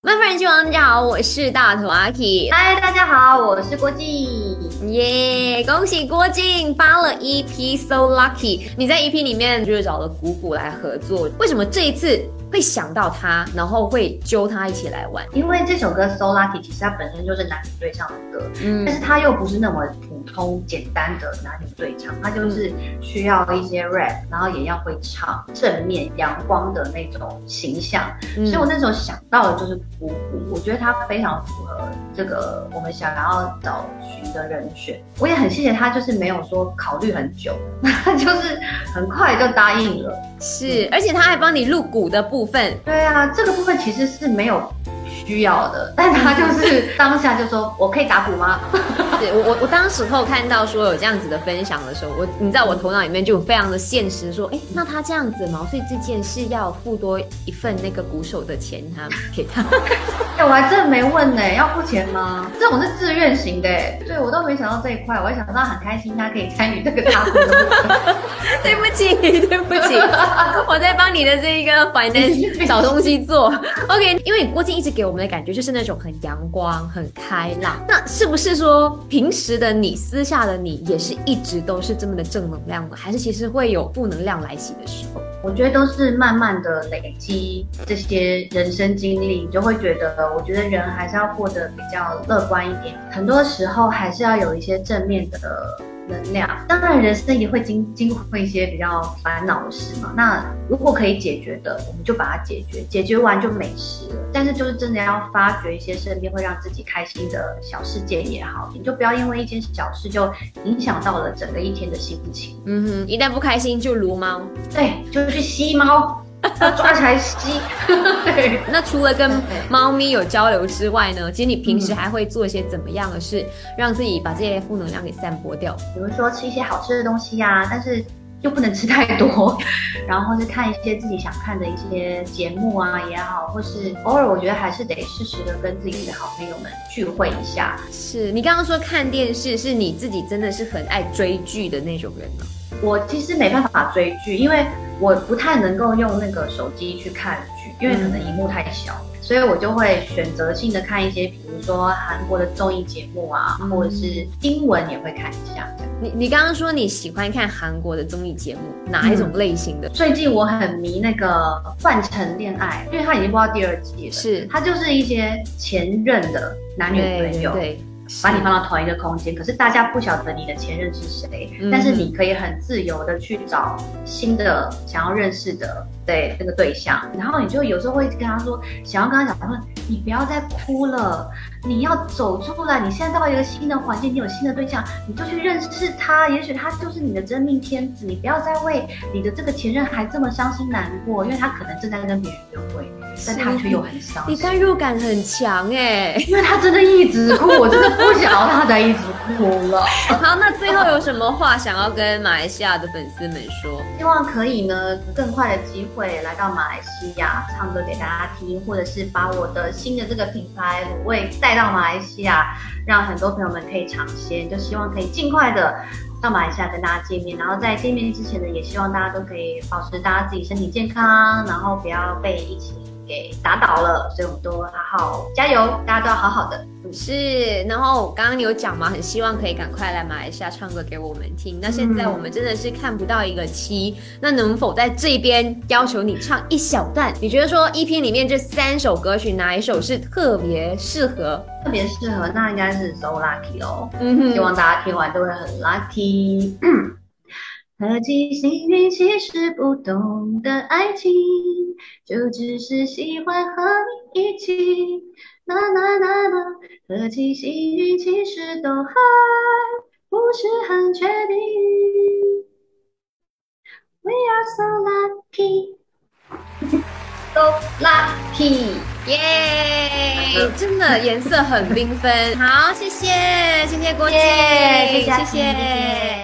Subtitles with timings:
[0.00, 2.48] 慢慢人气王，大家好，我是大头阿 K。
[2.52, 4.28] 嗨，大家好，我是郭靖。
[4.92, 8.68] 耶，恭喜郭靖发了 EP So Lucky。
[8.76, 15.24] 你在 EP 里面就是找了谷谷来合作，为什么这一次会想到他，然后会揪他一起来玩？
[15.32, 28.02] 因为这首歌 So Lucky 其实它本身就是男女对唱的歌，嗯，但是它又不是那么普通简单的男女对唱，它就是需要一些 rap，然后也要会唱正面阳光的那种形象。
[28.34, 34.68] 所以我那时候想到的就是谷谷，我觉得他非常符合这个我们想要找寻的人。
[34.74, 38.60] 选我也很谢谢他，就是没有说考虑很久， 他就是
[38.94, 40.14] 很快就答应了。
[40.38, 42.78] 是，而且他还帮你录鼓的部分。
[42.84, 44.62] 对啊，这个部分其实是没有。
[45.26, 48.60] 需要的，但他就是 当下就说：“我可以打鼓吗？”
[49.20, 59.62] 对我我我当时候看到说有这样子的分享的时候，我你在我头脑里面就非常的现实，说：“哎，那他这样子毛遂自荐是要付多一份那个鼓手的钱，他给他。
[60.38, 62.50] ”哎，我还真没问呢，要付钱吗？
[62.58, 63.68] 这种是自愿型的，
[64.06, 67.48] 对我都没想到这一块，我还想到很开心，他可以参与这个大活动。
[68.62, 69.14] 对不起，
[69.46, 69.94] 对不起，
[70.66, 73.48] 我在帮你的这一个 finance 找东西做。
[73.88, 75.18] OK，因为郭靖一直给我们。
[75.18, 77.84] 的感觉就是那种很阳光、很开朗。
[77.88, 82.94] 那是不是说平时的你、私下的你也是一直都是这么的正能量的？
[82.94, 85.22] 还是其实会有负能量来袭的时候？
[85.42, 92.94] 我觉得都是慢慢的累积这些人生经历，你就会觉得，我觉得人还是要过得比较乐观一点。
[93.10, 95.38] 很多时候还是要有一些正面的。
[96.08, 100.12] 能量，当然人生也会经经过一些比较烦恼的事嘛。
[100.16, 104.16] 那如果可以解决的，我们就把它解决，解决完就没事了。
[104.32, 110.30] 但是就是真的要发掘一些身边会让自己开心的小事件也好，你就不要因为一件小事就
[110.64, 112.60] 影响到了整个一天的心情。
[112.66, 114.42] 嗯哼，一旦不开心就撸猫，
[114.74, 116.17] 对，就去吸猫。
[116.58, 117.60] 抓起来吸。
[117.86, 119.30] 对， 那除了跟
[119.68, 121.30] 猫咪有交流之外呢？
[121.30, 123.44] 其实你平时还会做一些怎么样的事，
[123.76, 125.74] 让自己把这些负能量给散播掉？
[125.94, 128.04] 比如说吃一些好吃的东西呀，但是
[128.42, 129.58] 又不能吃太多。
[130.06, 137.78] 然后是看一些自己想看的一些节目啊也好，或是偶尔我觉得还是得适时的跟自己的好朋友们聚会一下。
[137.92, 142.46] 是你刚刚说看电视，是你自己真的是很爱追剧的那种人吗？
[142.80, 144.64] 我其实没办法追剧，因为
[145.00, 155.68] 我不太能够用那个手机去看剧，因为可能荧幕太小，所以我就会选择性的看一些，比如说韩国的综艺节目啊，或者是英文也会看一下。
[156.00, 159.88] 你你刚刚说你喜欢看韩国的综艺节目，哪一种类型的？
[159.88, 161.26] 最近我很迷那个
[161.82, 164.12] 《换乘恋爱》，因为它已经播到第二季了。
[164.12, 167.52] 是，它就是一些前任的男女朋友。
[167.52, 167.80] 对。
[168.22, 179.58] 把你放到同一个空间，可是大家不晓得你的前任是谁，但是你可以很自由的去找新的想要认识的对那个对象，然后你就有时候会跟他说，想要跟他讲说，
[179.88, 181.30] 你不要再哭了，
[181.64, 192.90] 你要走出来，你现在到一个新的环境，你有新的对象，你就去认识他，也许他就是你的真命天子，你不要再为你的这个前任还这么伤心难过，因为他可能正在跟别人约会。
[193.26, 198.98] 但他却又很伤，你代入感很强哎，因为他真的一直哭，我真的不想要他再一直
[199.36, 199.80] 哭了。
[200.08, 203.82] 好，那最后有什么话想要跟马来西亚的粉丝们说？
[203.96, 212.54] 希望可以呢，更快的机会来到马来西亚唱歌给大家听，或者是把我的新的这个品牌卤味带到马来西亚，
[212.86, 214.48] 让很多朋友们可以尝鲜。
[214.48, 215.74] 就希望可以尽快的
[216.20, 222.76] 到马来西亚跟大家见面，然后在见面之前呢，也希望大家都可以保持大家自己身体健康，然后不要被疫情。
[223.08, 226.62] 给打倒了，所以我们都好好加油，大家都要好好的。
[226.92, 231.58] 是，然后刚刚你有讲嘛，很希望可以赶快来马来西亚唱歌给我们听。
[231.60, 237.12] 那现在我们真的是看不到一个期，那能否在这边要求你唱一小段？
[237.20, 241.44] 你觉得说 EP 里面这三首歌曲哪一首是特别适合？
[241.64, 243.90] 特别适合，那应该是 So Lucky 哦。
[244.00, 246.54] 嗯哼，希望大家听完都会很 lucky。
[247.80, 251.12] 何其幸运，其实不懂得爱情，
[252.04, 253.62] 就只是喜欢和
[254.14, 254.54] 你一起。
[255.48, 256.44] 啦啦啦啦，
[256.86, 258.92] 何其幸运，其实都还
[260.10, 261.36] 不是很确定。
[264.02, 265.76] We are so lucky,
[267.34, 268.76] so lucky,
[269.06, 270.50] 耶！
[270.56, 272.36] 真的颜色很缤纷。
[272.36, 273.06] 好，谢谢，
[273.68, 274.18] 谢谢郭姐，
[275.04, 276.17] 谢谢。